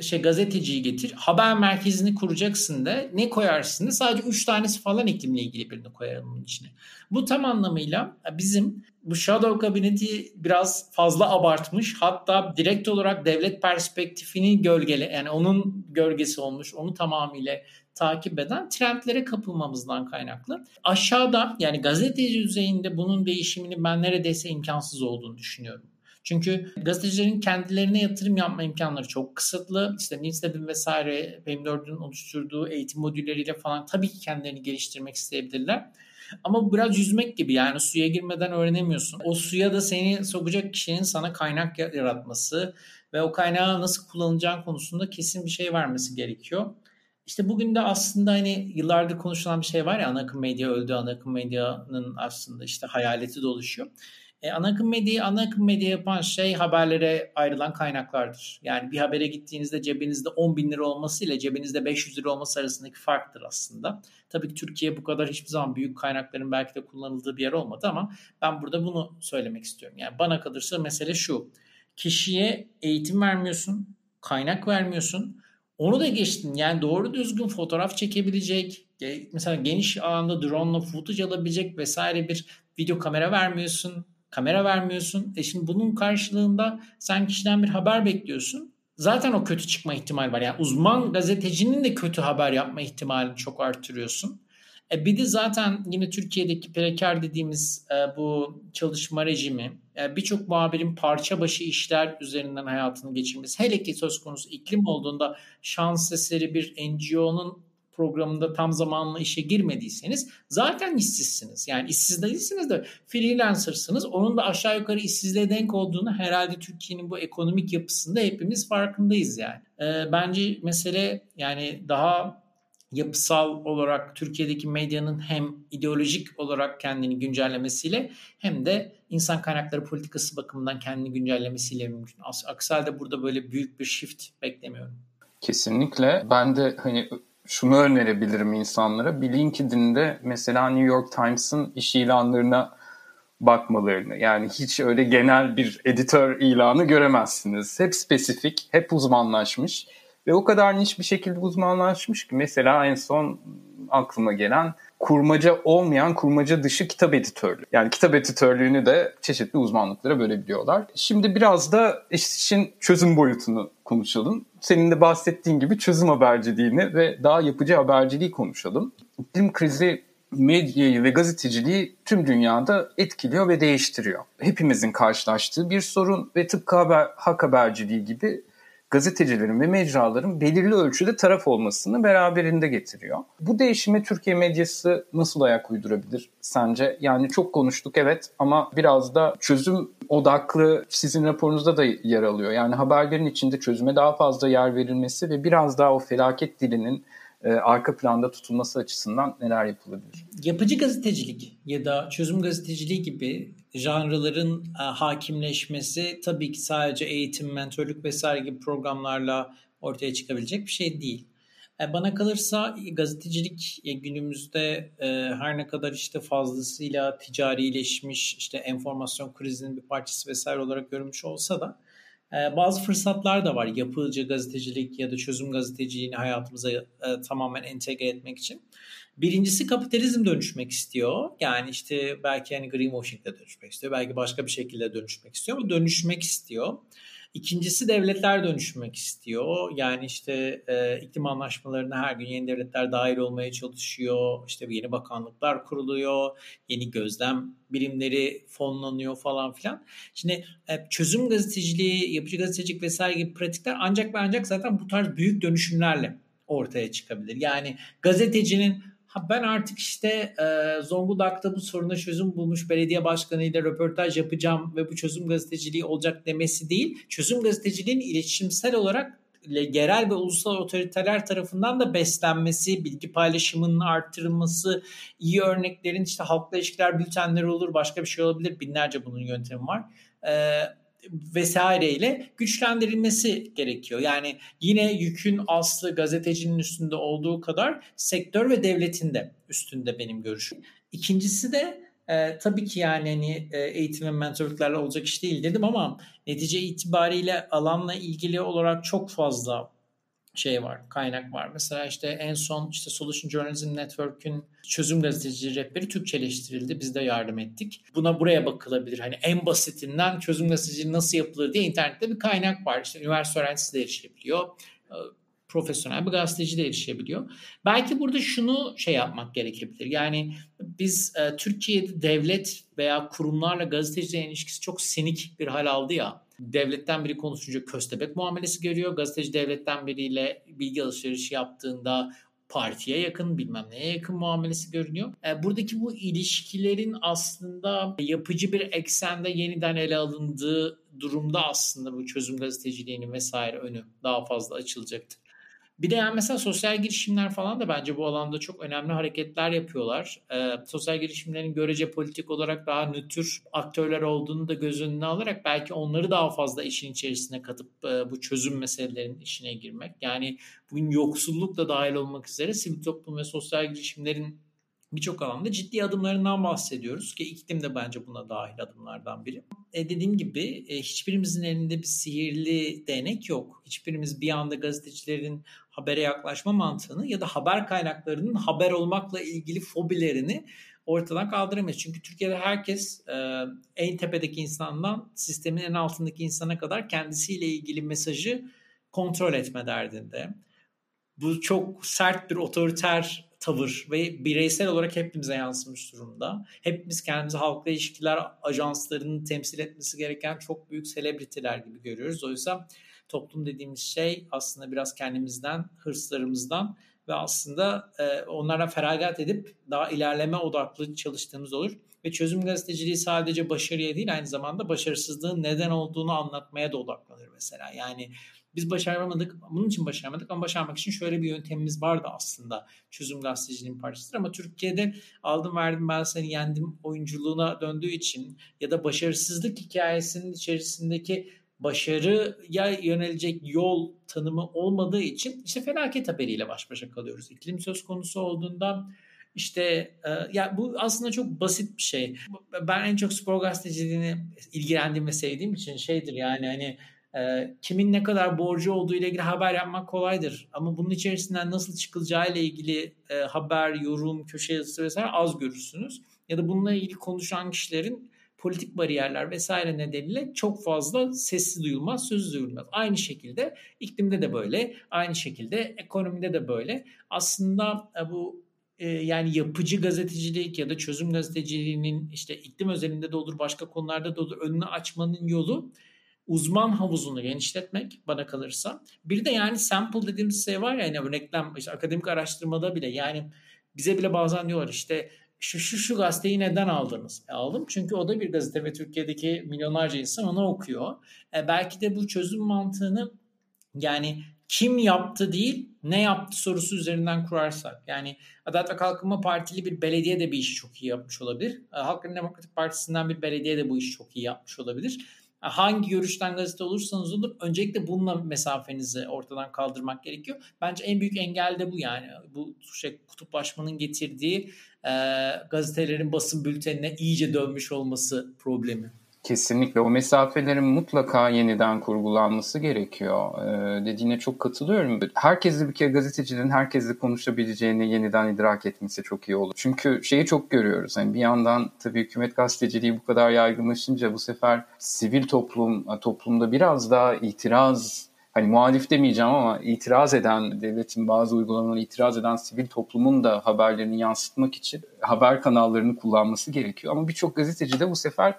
[0.00, 1.12] şey gazeteciyi getir.
[1.16, 6.42] Haber merkezini kuracaksın da ne koyarsın da sadece 3 tanesi falan iklimle ilgili birini koyalım
[6.42, 6.68] içine.
[7.10, 11.96] Bu tam anlamıyla bizim bu shadow kabineti biraz fazla abartmış.
[12.00, 16.74] Hatta direkt olarak devlet perspektifini gölgele yani onun gölgesi olmuş.
[16.74, 17.56] Onu tamamıyla
[17.94, 20.64] takip eden trendlere kapılmamızdan kaynaklı.
[20.84, 25.90] Aşağıda yani gazeteci düzeyinde bunun değişimini ben neredeyse imkansız olduğunu düşünüyorum.
[26.24, 29.96] Çünkü gazetecilerin kendilerine yatırım yapma imkanları çok kısıtlı.
[30.00, 35.90] İşte Newstab'in vesaire PM4'ün oluşturduğu eğitim modülleriyle falan tabii ki kendilerini geliştirmek isteyebilirler.
[36.44, 39.20] Ama biraz yüzmek gibi yani suya girmeden öğrenemiyorsun.
[39.24, 42.74] O suya da seni sokacak kişinin sana kaynak yaratması
[43.12, 46.74] ve o kaynağı nasıl kullanacağın konusunda kesin bir şey vermesi gerekiyor.
[47.26, 50.92] İşte bugün de aslında hani yıllardır konuşulan bir şey var ya ana akım medya öldü,
[50.92, 53.88] ana akım medyanın aslında işte hayaleti doluşuyor.
[54.42, 58.60] E, ana akım medyayı ana akım medya yapan şey haberlere ayrılan kaynaklardır.
[58.62, 62.98] Yani bir habere gittiğinizde cebinizde 10 bin lira olması ile cebinizde 500 lira olması arasındaki
[62.98, 64.02] farktır aslında.
[64.28, 67.88] Tabii ki Türkiye bu kadar hiçbir zaman büyük kaynakların belki de kullanıldığı bir yer olmadı
[67.88, 69.98] ama ben burada bunu söylemek istiyorum.
[69.98, 71.50] Yani bana kalırsa mesele şu.
[71.96, 75.40] Kişiye eğitim vermiyorsun, kaynak vermiyorsun.
[75.78, 76.54] Onu da geçtin.
[76.54, 78.86] Yani doğru düzgün fotoğraf çekebilecek,
[79.32, 82.46] mesela geniş alanda drone ile footage alabilecek vesaire bir
[82.78, 85.34] video kamera vermiyorsun kamera vermiyorsun.
[85.36, 88.72] E şimdi bunun karşılığında sen kişiden bir haber bekliyorsun.
[88.96, 90.40] Zaten o kötü çıkma ihtimali var.
[90.40, 94.40] Yani uzman gazetecinin de kötü haber yapma ihtimalini çok artırıyorsun.
[94.92, 100.94] E bir de zaten yine Türkiye'deki preker dediğimiz e, bu çalışma rejimi e, birçok muhabirin
[100.94, 106.74] parça başı işler üzerinden hayatını geçirmesi hele ki söz konusu iklim olduğunda şans eseri bir
[106.78, 107.62] NGO'nun
[108.00, 111.68] programında tam zamanlı işe girmediyseniz zaten işsizsiniz.
[111.68, 114.06] Yani işsiz değilsiniz de freelancersınız.
[114.06, 119.60] Onun da aşağı yukarı işsizliğe denk olduğunu herhalde Türkiye'nin bu ekonomik yapısında hepimiz farkındayız yani.
[119.80, 122.42] E, bence mesele yani daha
[122.92, 130.78] yapısal olarak Türkiye'deki medyanın hem ideolojik olarak kendini güncellemesiyle hem de insan kaynakları politikası bakımından
[130.78, 132.16] kendini güncellemesiyle mümkün.
[132.46, 134.94] Aksi halde burada böyle büyük bir shift beklemiyorum.
[135.40, 136.26] Kesinlikle.
[136.30, 137.08] Ben de hani
[137.50, 139.20] şunu önerebilirim insanlara.
[139.20, 142.76] Bir LinkedIn'de mesela New York Times'ın iş ilanlarına
[143.40, 144.16] bakmalarını.
[144.16, 147.80] Yani hiç öyle genel bir editör ilanı göremezsiniz.
[147.80, 149.86] Hep spesifik, hep uzmanlaşmış
[150.26, 153.40] ve o kadar niş bir şekilde uzmanlaşmış ki mesela en son
[153.90, 157.64] aklıma gelen kurmaca olmayan kurmaca dışı kitap editörlüğü.
[157.72, 160.86] Yani kitap editörlüğünü de çeşitli uzmanlıklara bölebiliyorlar.
[160.94, 164.44] Şimdi biraz da işin çözüm boyutunu konuşalım.
[164.60, 168.92] Senin de bahsettiğin gibi çözüm haberciliğini ve daha yapıcı haberciliği konuşalım.
[169.18, 174.24] İklim krizi medyayı ve gazeteciliği tüm dünyada etkiliyor ve değiştiriyor.
[174.40, 178.42] Hepimizin karşılaştığı bir sorun ve tıpkı haber, hak haberciliği gibi
[178.90, 183.18] gazetecilerin ve mecraların belirli ölçüde taraf olmasını beraberinde getiriyor.
[183.40, 186.98] Bu değişime Türkiye medyası nasıl ayak uydurabilir sence?
[187.00, 192.52] Yani çok konuştuk evet ama biraz da çözüm odaklı sizin raporunuzda da yer alıyor.
[192.52, 197.04] Yani haberlerin içinde çözüme daha fazla yer verilmesi ve biraz daha o felaket dilinin
[197.44, 200.26] e, arka planda tutulması açısından neler yapılabilir?
[200.42, 208.04] Yapıcı gazetecilik ya da çözüm gazeteciliği gibi janrların e, hakimleşmesi tabii ki sadece eğitim, mentorluk
[208.04, 211.26] vesaire gibi programlarla ortaya çıkabilecek bir şey değil.
[211.80, 215.06] E, bana kalırsa gazetecilik e, günümüzde e,
[215.40, 221.60] her ne kadar işte fazlasıyla ticarileşmiş, işte enformasyon krizinin bir parçası vesaire olarak görülmüş olsa
[221.60, 221.78] da
[222.32, 226.84] ee, bazı fırsatlar da var yapıcı gazetecilik ya da çözüm gazeteciliğini hayatımıza e,
[227.28, 228.62] tamamen entegre etmek için.
[229.16, 231.30] Birincisi kapitalizm dönüşmek istiyor.
[231.40, 233.92] Yani işte belki hani greenwashing'de dönüşmek istiyor.
[233.92, 236.78] Belki başka bir şekilde dönüşmek istiyor ama dönüşmek istiyor.
[237.34, 239.72] İkincisi devletler dönüşmek istiyor.
[239.76, 244.44] Yani işte e, iklim anlaşmalarına her gün yeni devletler dahil olmaya çalışıyor.
[244.48, 246.38] İşte yeni bakanlıklar kuruluyor.
[246.68, 249.84] Yeni gözlem birimleri fonlanıyor falan filan.
[250.14, 255.16] Şimdi e, çözüm gazeteciliği, yapıcı gazetecilik vesaire gibi pratikler ancak ve ancak zaten bu tarz
[255.16, 257.36] büyük dönüşümlerle ortaya çıkabilir.
[257.36, 264.16] Yani gazetecinin Ha ben artık işte e, Zonguldak'ta bu soruna çözüm bulmuş belediye başkanıyla röportaj
[264.16, 266.98] yapacağım ve bu çözüm gazeteciliği olacak demesi değil.
[267.08, 274.82] Çözüm gazeteciliğin iletişimsel olarak yerel ve ulusal otoriteler tarafından da beslenmesi, bilgi paylaşımının arttırılması,
[275.18, 278.60] iyi örneklerin işte halkla ilişkiler bültenleri olur, başka bir şey olabilir.
[278.60, 279.82] Binlerce bunun yöntemi var.
[280.28, 280.62] Ee,
[281.34, 284.00] vesaireyle güçlendirilmesi gerekiyor.
[284.00, 290.58] Yani yine yükün aslı gazetecinin üstünde olduğu kadar sektör ve devletin de üstünde benim görüşüm.
[290.92, 295.64] İkincisi de e, tabii ki yani hani e, eğitim ve mentorluklarla olacak iş değil dedim
[295.64, 299.70] ama netice itibariyle alanla ilgili olarak çok fazla
[300.34, 301.50] şey var, kaynak var.
[301.52, 306.80] Mesela işte en son işte Solution Journalism Network'ün çözüm gazeteci rehberi Türkçeleştirildi.
[306.80, 307.84] Biz de yardım ettik.
[307.94, 308.98] Buna buraya bakılabilir.
[308.98, 312.82] Hani en basitinden çözüm gazeteciliği nasıl yapılır diye internette bir kaynak var.
[312.84, 314.48] İşte üniversite öğrencisi de erişebiliyor.
[314.90, 314.94] Ee,
[315.48, 317.30] profesyonel bir gazeteci de erişebiliyor.
[317.64, 319.86] Belki burada şunu şey yapmak gerekebilir.
[319.86, 326.22] Yani biz e, Türkiye'de devlet veya kurumlarla gazetecilerin ilişkisi çok senik bir hal aldı ya
[326.40, 328.96] devletten biri konuşunca köstebek muamelesi görüyor.
[328.96, 332.12] Gazeteci devletten biriyle bilgi alışverişi yaptığında
[332.48, 335.12] partiye yakın bilmem neye yakın muamelesi görünüyor.
[335.26, 342.36] E, buradaki bu ilişkilerin aslında yapıcı bir eksende yeniden ele alındığı durumda aslında bu çözüm
[342.36, 345.18] gazeteciliğinin vesaire önü daha fazla açılacaktır.
[345.80, 350.20] Bir de yani mesela sosyal girişimler falan da bence bu alanda çok önemli hareketler yapıyorlar.
[350.32, 355.74] Ee, sosyal girişimlerin görece politik olarak daha nötr aktörler olduğunu da göz önüne alarak belki
[355.74, 359.92] onları daha fazla işin içerisine katıp e, bu çözüm meselelerinin işine girmek.
[360.00, 360.38] Yani
[360.70, 364.40] bugün yoksulluk da dahil olmak üzere sivil toplum ve sosyal girişimlerin
[364.92, 369.44] birçok alanda ciddi adımlarından bahsediyoruz ki iklim de bence buna dahil adımlardan biri.
[369.72, 373.62] E dediğim gibi e, hiçbirimizin elinde bir sihirli değnek yok.
[373.66, 380.46] Hiçbirimiz bir anda gazetecilerin habere yaklaşma mantığını ya da haber kaynaklarının haber olmakla ilgili fobilerini
[380.86, 381.78] ortadan kaldıramayız.
[381.78, 383.44] Çünkü Türkiye'de herkes e,
[383.76, 388.44] en tepedeki insandan sistemin en altındaki insana kadar kendisiyle ilgili mesajı
[388.92, 390.34] kontrol etme derdinde.
[391.16, 396.44] Bu çok sert bir otoriter tavır ve bireysel olarak hepimize yansımış durumda.
[396.62, 402.24] Hepimiz kendimizi halkla ilişkiler ajanslarının temsil etmesi gereken çok büyük selebritiler gibi görüyoruz.
[402.24, 402.68] Oysa
[403.08, 406.76] toplum dediğimiz şey aslında biraz kendimizden, hırslarımızdan
[407.08, 411.78] ve aslında e, onlara feragat edip daha ilerleme odaklı çalıştığımız olur.
[412.04, 417.70] Ve çözüm gazeteciliği sadece başarıya değil aynı zamanda başarısızlığın neden olduğunu anlatmaya da odaklanır mesela.
[417.76, 418.10] Yani
[418.54, 423.80] biz başaramadık, bunun için başaramadık ama başarmak için şöyle bir yöntemimiz vardı aslında çözüm gazeteciliğinin
[423.80, 424.18] parçasıdır.
[424.18, 431.32] Ama Türkiye'de aldım verdim ben seni yendim oyunculuğuna döndüğü için ya da başarısızlık hikayesinin içerisindeki
[431.60, 437.30] başarıya yönelecek yol tanımı olmadığı için işte felaket haberiyle baş başa kalıyoruz.
[437.30, 438.86] İklim söz konusu olduğunda
[439.34, 439.62] işte
[440.04, 442.16] e, ya bu aslında çok basit bir şey.
[442.68, 444.16] Ben en çok spor gazeteciliğini
[444.52, 446.78] ilgilendiğim ve sevdiğim için şeydir yani hani
[447.16, 450.48] e, kimin ne kadar borcu olduğu ile ilgili haber yapmak kolaydır.
[450.52, 456.02] Ama bunun içerisinden nasıl çıkılacağı ile ilgili e, haber, yorum, köşe yazısı vesaire az görürsünüz.
[456.28, 462.38] Ya da bununla ilgili konuşan kişilerin politik bariyerler vesaire nedeniyle çok fazla sessiz duyulmaz, sözü
[462.38, 462.66] duyulmaz.
[462.72, 466.84] Aynı şekilde iklimde de böyle, aynı şekilde ekonomide de böyle.
[467.10, 468.44] Aslında e, bu
[468.78, 474.16] e, yani yapıcı gazetecilik ya da çözüm gazeteciliğinin işte iklim özelinde de olur, başka konularda
[474.16, 475.70] da olur önünü açmanın yolu
[476.26, 478.82] uzman havuzunu genişletmek bana kalırsa.
[479.04, 483.30] Bir de yani sample dediğimiz şey var ya yani örneklem işte akademik araştırmada bile yani
[483.76, 487.24] bize bile bazen diyorlar işte şu şu şu gazeteyi neden aldınız?
[487.28, 490.96] E aldım çünkü o da bir gazete ve Türkiye'deki milyonlarca insan onu okuyor.
[491.36, 493.12] E belki de bu çözüm mantığını
[493.74, 497.82] yani kim yaptı değil ne yaptı sorusu üzerinden kurarsak.
[497.86, 501.62] Yani Adalet ve Kalkınma Partili bir belediye de bir işi çok iyi yapmış olabilir.
[501.72, 506.36] E, Halk Demokratik Partisi'nden bir belediye de bu işi çok iyi yapmış olabilir hangi görüşten
[506.36, 510.54] gazete olursanız olur öncelikle bununla mesafenizi ortadan kaldırmak gerekiyor.
[510.60, 512.06] Bence en büyük engel de bu yani.
[512.34, 514.50] Bu şey, kutuplaşmanın getirdiği
[514.84, 514.92] e,
[515.50, 518.92] gazetelerin basın bültenine iyice dönmüş olması problemi.
[519.22, 523.30] Kesinlikle o mesafelerin mutlaka yeniden kurgulanması gerekiyor.
[523.38, 525.00] Ee, dediğine çok katılıyorum.
[525.14, 529.52] Herkesle bir kere gazetecinin herkesle konuşabileceğini yeniden idrak etmesi çok iyi olur.
[529.56, 530.96] Çünkü şeyi çok görüyoruz.
[530.96, 536.90] Yani bir yandan tabii hükümet gazeteciliği bu kadar yaygınlaşınca bu sefer sivil toplum toplumda biraz
[536.90, 543.24] daha itiraz hani muhalif demeyeceğim ama itiraz eden, devletin bazı uygulamalarına itiraz eden sivil toplumun
[543.24, 546.96] da haberlerini yansıtmak için haber kanallarını kullanması gerekiyor.
[546.96, 548.34] Ama birçok gazeteci de bu sefer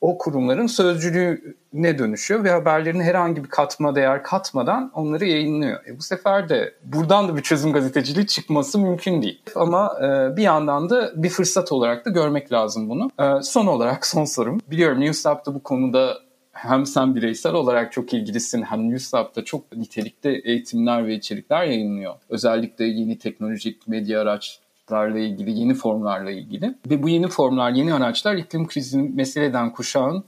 [0.00, 5.86] o kurumların sözcülüğüne dönüşüyor ve haberlerini herhangi bir katma değer katmadan onları yayınlıyor.
[5.86, 9.42] E bu sefer de buradan da bir çözüm gazeteciliği çıkması mümkün değil.
[9.54, 13.10] Ama e, bir yandan da bir fırsat olarak da görmek lazım bunu.
[13.20, 14.60] E, son olarak son sorum.
[14.70, 16.18] Biliyorum Newslab'da bu konuda
[16.52, 22.14] hem sen bireysel olarak çok ilgilisin hem Newslab'da çok nitelikte eğitimler ve içerikler yayınlıyor.
[22.28, 26.74] Özellikle yeni teknolojik medya araç araçlarla ilgili, yeni formlarla ilgili.
[26.90, 30.24] Ve bu yeni formlar, yeni araçlar iklim krizini meseleden kuşağın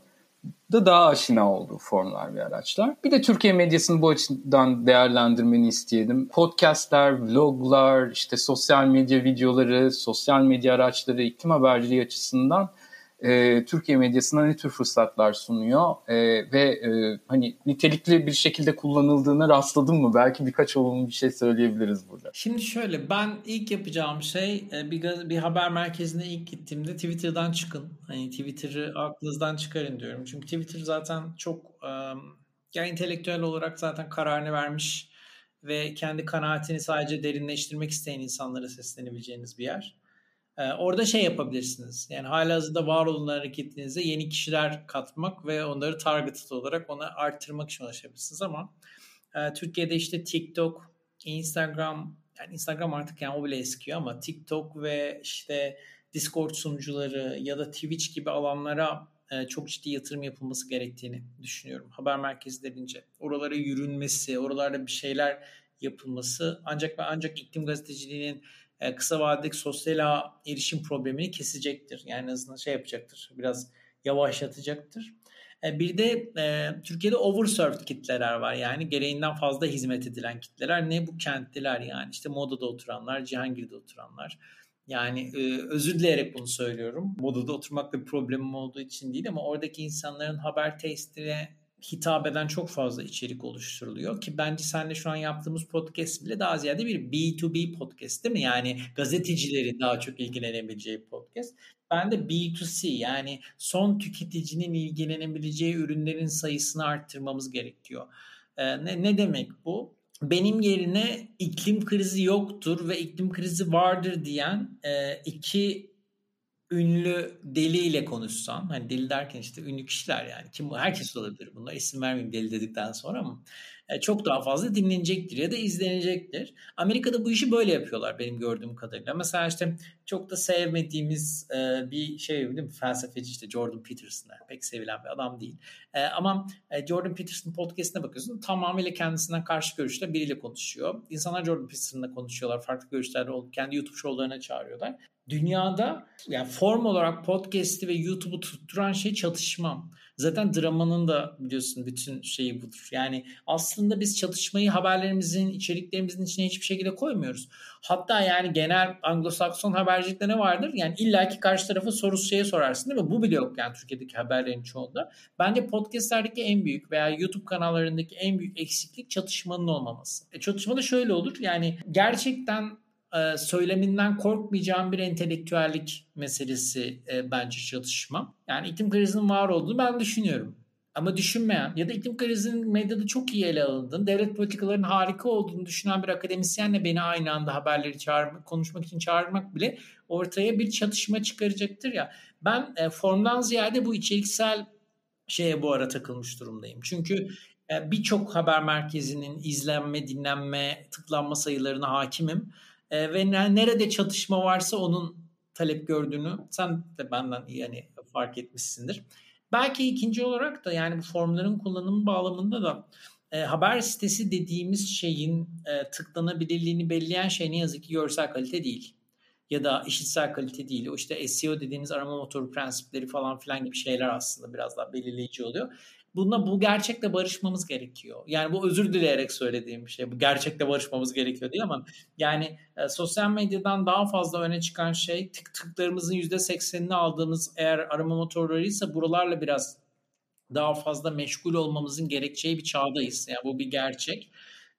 [0.73, 2.94] da daha aşina olduğu formlar ve araçlar.
[3.05, 6.29] Bir de Türkiye medyasını bu açıdan değerlendirmeni isteyelim.
[6.29, 12.68] Podcastler, vloglar, işte sosyal medya videoları, sosyal medya araçları iklim haberciliği açısından
[13.23, 16.17] e, Türkiye medyasına ne tür fırsatlar sunuyor e,
[16.53, 20.15] ve e, hani nitelikli bir şekilde kullanıldığına rastladın mı?
[20.15, 22.31] Belki birkaç olumlu bir şey söyleyebiliriz burada.
[22.35, 27.93] Şimdi şöyle ben ilk yapacağım şey e, bir, bir haber merkezine ilk gittiğimde Twitter'dan çıkın.
[28.07, 30.25] Hani Twitter'ı aklınızdan çıkarın diyorum.
[30.25, 31.71] Çünkü Twitter zaten çok
[32.75, 35.11] yani entelektüel olarak zaten kararını vermiş
[35.65, 39.97] ve kendi kanaatini sadece derinleştirmek isteyen insanlara seslenebileceğiniz bir yer.
[40.61, 42.07] Ee, orada şey yapabilirsiniz.
[42.11, 47.70] Yani hala hazırda var olan hareketinize yeni kişiler katmak ve onları targeted olarak ona arttırmak
[47.70, 48.75] için ulaşabilirsiniz ama
[49.35, 50.94] e, Türkiye'de işte TikTok,
[51.25, 55.79] Instagram yani Instagram artık yani o bile eskiyor ama TikTok ve işte
[56.14, 61.90] Discord sunucuları ya da Twitch gibi alanlara e, çok ciddi yatırım yapılması gerektiğini düşünüyorum.
[61.90, 63.05] Haber merkezlerince.
[63.18, 65.42] Oralara yürünmesi, oralarda bir şeyler
[65.81, 68.42] yapılması ancak ve ancak iklim gazeteciliğinin
[68.81, 72.03] e, kısa vadedeki sosyal ağ erişim problemini kesecektir.
[72.07, 73.31] Yani en azından şey yapacaktır.
[73.38, 73.73] Biraz
[74.05, 75.14] yavaşlatacaktır.
[75.64, 78.55] E, bir de e, Türkiye'de overserved kitleler var.
[78.55, 80.90] Yani gereğinden fazla hizmet edilen kitleler.
[80.90, 84.38] Ne bu kentliler yani işte Moda'da oturanlar, Cihangir'de oturanlar.
[84.87, 87.16] Yani e, özür dileyerek bunu söylüyorum.
[87.19, 91.60] Moda'da oturmakta bir problemim olduğu için değil ama oradaki insanların haber testine
[91.93, 96.59] hitap eden çok fazla içerik oluşturuluyor ki bence senle şu an yaptığımız podcast bile daha
[96.59, 98.40] ziyade bir B2B podcast değil mi?
[98.40, 101.55] Yani gazetecilerin daha çok ilgilenebileceği podcast.
[101.90, 108.07] Ben de B2C yani son tüketicinin ilgilenebileceği ürünlerin sayısını arttırmamız gerekiyor.
[108.57, 109.95] Ee, ne, ne demek bu?
[110.23, 115.89] Benim yerine iklim krizi yoktur ve iklim krizi vardır diyen e, iki
[116.71, 122.03] ünlü deliyle konuşsan hani deli derken işte ünlü kişiler yani kim herkes olabilir bunlar isim
[122.03, 123.43] vermeyeyim deli dedikten sonra ama
[123.91, 126.55] e, çok daha fazla dinlenecektir ya da izlenecektir.
[126.77, 129.15] Amerika'da bu işi böyle yapıyorlar benim gördüğüm kadarıyla.
[129.15, 132.71] Mesela işte çok da sevmediğimiz e, bir şey değil mi?
[132.71, 135.57] Felsefeci işte Jordan Peterson pek sevilen bir adam değil.
[135.95, 136.47] E, ama
[136.89, 141.03] Jordan Peterson podcastine bakıyorsun tamamıyla kendisinden karşı görüşte biriyle konuşuyor.
[141.11, 142.63] İnsanlar Jordan Peterson'la konuşuyorlar.
[142.63, 144.97] Farklı görüşlerde kendi YouTube şovlarına çağırıyorlar.
[145.31, 149.90] Dünyada yani form olarak podcast'i ve YouTube'u tutturan şey çatışma.
[150.21, 152.88] Zaten dramanın da biliyorsun bütün şeyi budur.
[152.93, 157.49] Yani aslında biz çatışmayı haberlerimizin, içeriklerimizin içine hiçbir şekilde koymuyoruz.
[157.83, 160.71] Hatta yani genel Anglo-Sakson habercilikte ne vardır?
[160.75, 163.11] Yani illaki karşı tarafa soru şeye sorarsın değil mi?
[163.11, 165.11] Bu bile yok yani Türkiye'deki haberlerin çoğunda.
[165.38, 170.25] Bence podcastlerdeki en büyük veya YouTube kanallarındaki en büyük eksiklik çatışmanın olmaması.
[170.33, 171.37] E, çatışma da şöyle olur.
[171.40, 172.71] Yani gerçekten
[173.14, 178.35] e, söyleminden korkmayacağım bir entelektüellik meselesi e, bence çatışma.
[178.49, 180.57] Yani iklim krizinin var olduğunu ben düşünüyorum.
[180.94, 185.66] Ama düşünmeyen ya da iklim krizinin medyada çok iyi ele alındığını, devlet politikalarının harika olduğunu
[185.66, 191.23] düşünen bir akademisyenle beni aynı anda haberleri çağırmak, konuşmak için çağırmak bile ortaya bir çatışma
[191.23, 192.12] çıkaracaktır ya.
[192.42, 194.66] Ben e, formdan ziyade bu içeriksel
[195.27, 196.81] şeye bu ara takılmış durumdayım.
[196.83, 197.29] Çünkü
[197.73, 202.53] e, birçok haber merkezinin izlenme, dinlenme, tıklanma sayılarına hakimim.
[202.90, 205.16] E, ve nerede çatışma varsa onun
[205.55, 209.03] talep gördüğünü sen de benden yani fark etmişsindir.
[209.53, 212.88] Belki ikinci olarak da yani bu formların kullanımı bağlamında da
[213.33, 218.94] e, haber sitesi dediğimiz şeyin e, tıklanabilirliğini belirleyen şey ne yazık ki görsel kalite değil.
[219.50, 220.88] Ya da işitsel kalite değil.
[220.88, 225.44] O işte SEO dediğimiz arama motoru prensipleri falan filan gibi şeyler aslında biraz daha belirleyici
[225.44, 225.72] oluyor.
[226.14, 228.23] Bununla bu gerçekle barışmamız gerekiyor.
[228.27, 230.12] Yani bu özür dileyerek söylediğim bir şey.
[230.12, 231.85] Bu gerçekle barışmamız gerekiyor diye ama
[232.18, 238.14] yani e, sosyal medyadan daha fazla öne çıkan şey tık tıklarımızın %80'ini aldığımız eğer arama
[238.14, 239.77] motorlarıysa buralarla biraz
[240.55, 243.29] daha fazla meşgul olmamızın gerekeceği bir çağdayız.
[243.29, 244.31] Yani bu bir gerçek.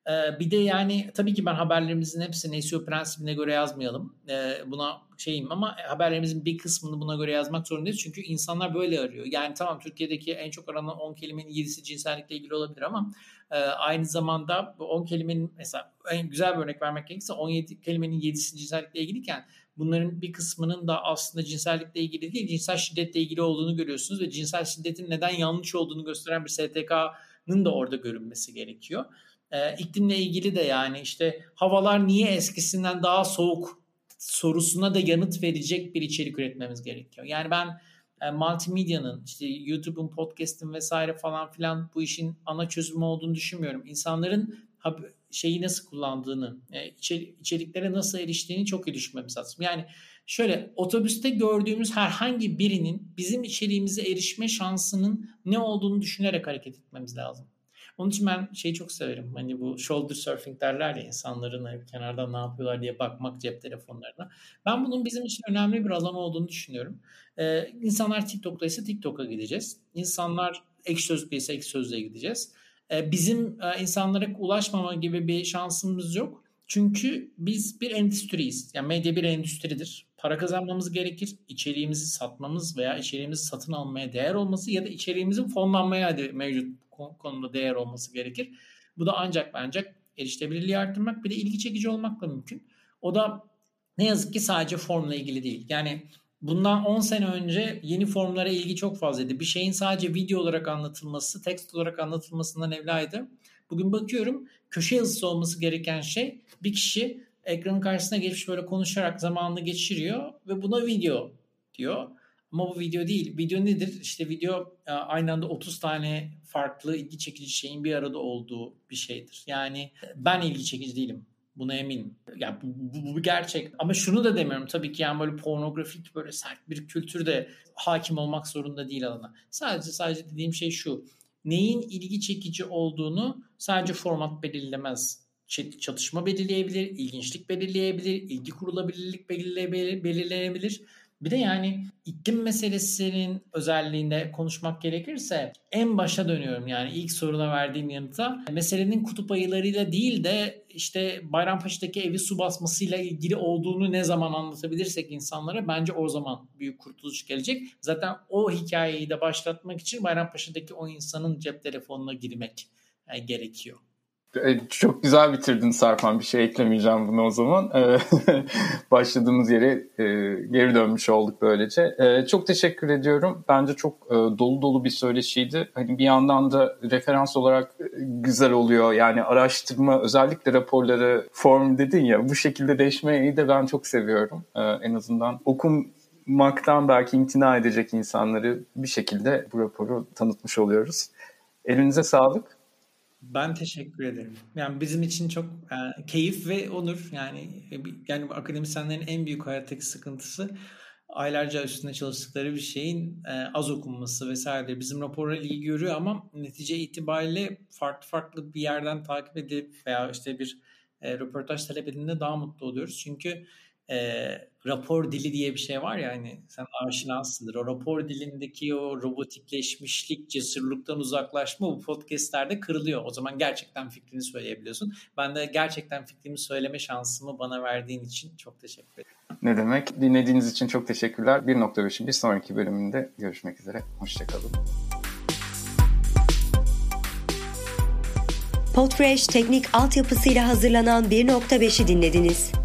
[0.10, 4.16] Ee, bir de yani tabii ki ben haberlerimizin hepsini SEO prensibine göre yazmayalım.
[4.30, 8.00] Ee, buna şeyim ama haberlerimizin bir kısmını buna göre yazmak zorundayız.
[8.00, 9.26] Çünkü insanlar böyle arıyor.
[9.26, 13.12] Yani tamam Türkiye'deki en çok aranan 10 kelimenin 7'si cinsellikle ilgili olabilir ama
[13.52, 18.22] e, aynı zamanda bu 10 kelimenin mesela en güzel bir örnek vermek gerekirse 17 kelimenin
[18.22, 19.46] 7'si cinsellikle ilgiliyken
[19.78, 24.66] bunların bir kısmının da aslında cinsellikle ilgili değil cinsel şiddetle ilgili olduğunu görüyorsunuz ve cinsel
[24.66, 29.06] şiddetin neden yanlış olduğunu gösteren bir STK'nın da orada görünmesi gerekiyor.
[29.52, 33.81] E, iklimle ilgili de yani işte havalar niye eskisinden daha soğuk
[34.22, 37.28] sorusuna da yanıt verecek bir içerik üretmemiz gerekiyor.
[37.28, 37.82] Yani ben
[38.22, 43.84] e, multimedyanın işte YouTube'un, podcast'in vesaire falan filan bu işin ana çözümü olduğunu düşünmüyorum.
[43.86, 44.60] İnsanların
[45.32, 46.90] şeyi nasıl kullandığını, e,
[47.40, 49.64] içeriklere nasıl eriştiğini çok iyi düşünmemiz lazım.
[49.64, 49.86] Yani
[50.26, 57.48] şöyle otobüste gördüğümüz herhangi birinin bizim içeriğimize erişme şansının ne olduğunu düşünerek hareket etmemiz lazım.
[57.98, 59.34] Onun için ben şeyi çok severim.
[59.36, 64.30] Hani bu shoulder surfing derler ya insanların hani kenardan ne yapıyorlar diye bakmak cep telefonlarına.
[64.66, 67.00] Ben bunun bizim için önemli bir alan olduğunu düşünüyorum.
[67.38, 69.78] Ee, insanlar TikTok'ta ise TikTok'a gideceğiz.
[69.94, 72.54] İnsanlar ek sözlükte ise ek sözlüğe gideceğiz.
[72.92, 76.44] Ee, bizim e, insanlara ulaşmama gibi bir şansımız yok.
[76.68, 78.72] Çünkü biz bir endüstriyiz.
[78.74, 80.06] Yani medya bir endüstridir.
[80.18, 81.36] Para kazanmamız gerekir.
[81.48, 86.81] İçeriğimizi satmamız veya içeriğimizi satın almaya değer olması ya da içeriğimizin fonlanmaya mevcut
[87.20, 88.50] konumda değer olması gerekir.
[88.98, 92.68] Bu da ancak ancak erişilebilirliği arttırmak bir de ilgi çekici olmakla mümkün.
[93.02, 93.44] O da
[93.98, 95.66] ne yazık ki sadece formla ilgili değil.
[95.70, 96.04] Yani
[96.42, 99.40] bundan 10 sene önce yeni formlara ilgi çok fazlaydı.
[99.40, 103.28] Bir şeyin sadece video olarak anlatılması, tekst olarak anlatılmasından evlaydı.
[103.70, 109.60] Bugün bakıyorum köşe yazısı olması gereken şey bir kişi ekranın karşısına geçmiş böyle konuşarak zamanını
[109.60, 111.32] geçiriyor ve buna video
[111.78, 112.10] diyor.
[112.52, 113.38] Ama bu video değil.
[113.38, 114.02] Video nedir?
[114.02, 118.96] İşte video e, aynı anda 30 tane farklı ilgi çekici şeyin bir arada olduğu bir
[118.96, 119.44] şeydir.
[119.48, 121.26] Yani ben ilgi çekici değilim.
[121.56, 122.16] Buna eminim.
[122.36, 123.74] Yani bu, bu, bu gerçek.
[123.80, 128.18] Ama şunu da demiyorum tabii ki yani böyle pornografik böyle sert bir kültür de hakim
[128.18, 129.34] olmak zorunda değil alana.
[129.50, 131.06] Sadece sadece dediğim şey şu.
[131.46, 135.22] Neyin ilgi çekici olduğunu sadece format belirlemez.
[135.80, 140.82] Çatışma belirleyebilir, ilginçlik belirleyebilir, ilgi kurulabilirlik belirleyebilir
[141.22, 147.90] Bir de yani iklim meselesinin özelliğinde konuşmak gerekirse en başa dönüyorum yani ilk soruna verdiğim
[147.90, 148.46] yanıta.
[148.52, 155.12] Meselenin kutup ayılarıyla değil de işte Bayrampaşa'daki evi su basmasıyla ilgili olduğunu ne zaman anlatabilirsek
[155.12, 157.68] insanlara bence o zaman büyük kurtuluş gelecek.
[157.82, 162.68] Zaten o hikayeyi de başlatmak için Bayrampaşa'daki o insanın cep telefonuna girmek
[163.08, 163.78] e, gerekiyor.
[164.36, 166.20] E, çok güzel bitirdin Sarpan.
[166.20, 167.72] Bir şey eklemeyeceğim bunu o zaman.
[167.76, 167.98] E,
[168.92, 170.04] başladığımız yere e,
[170.52, 171.96] geri dönmüş olduk böylece.
[172.30, 173.46] Çok teşekkür ediyorum.
[173.50, 175.70] Bence çok dolu dolu bir söyleşiydi.
[175.74, 178.94] Hani bir yandan da referans olarak güzel oluyor.
[178.94, 184.44] Yani araştırma özellikle raporları form dedin ya bu şekilde değişmeyi de ben çok seviyorum.
[184.56, 191.10] En azından okumaktan belki imtina edecek insanları bir şekilde bu raporu tanıtmış oluyoruz.
[191.66, 192.61] Elinize sağlık.
[193.22, 194.38] Ben teşekkür ederim.
[194.56, 197.10] Yani bizim için çok e, keyif ve onur.
[197.12, 197.40] Yani
[197.72, 197.76] e,
[198.08, 200.50] yani akademisyenlerin en büyük hayattaki sıkıntısı
[201.10, 204.80] aylarca üstünde çalıştıkları bir şeyin e, az okunması vesaire.
[204.80, 210.40] Bizim raporla ilgi görüyor ama netice itibariyle farklı farklı bir yerden takip edip veya işte
[210.40, 210.62] bir
[211.02, 212.98] e, röportaj talep edildiğinde daha mutlu oluyoruz.
[212.98, 213.48] Çünkü
[213.90, 214.28] e,
[214.66, 217.56] rapor dili diye bir şey var ya hani sen aşinasındır.
[217.56, 223.02] O rapor dilindeki o robotikleşmişlik, cesurluktan uzaklaşma bu podcastlerde kırılıyor.
[223.06, 224.94] O zaman gerçekten fikrini söyleyebiliyorsun.
[225.18, 229.18] Ben de gerçekten fikrimi söyleme şansımı bana verdiğin için çok teşekkür ederim.
[229.42, 230.02] Ne demek?
[230.02, 231.40] Dinlediğiniz için çok teşekkürler.
[231.40, 233.82] 1.5'in bir sonraki bölümünde görüşmek üzere.
[234.00, 234.52] Hoşçakalın.
[238.76, 242.61] Podfresh teknik altyapısıyla hazırlanan 1.5'i dinlediniz.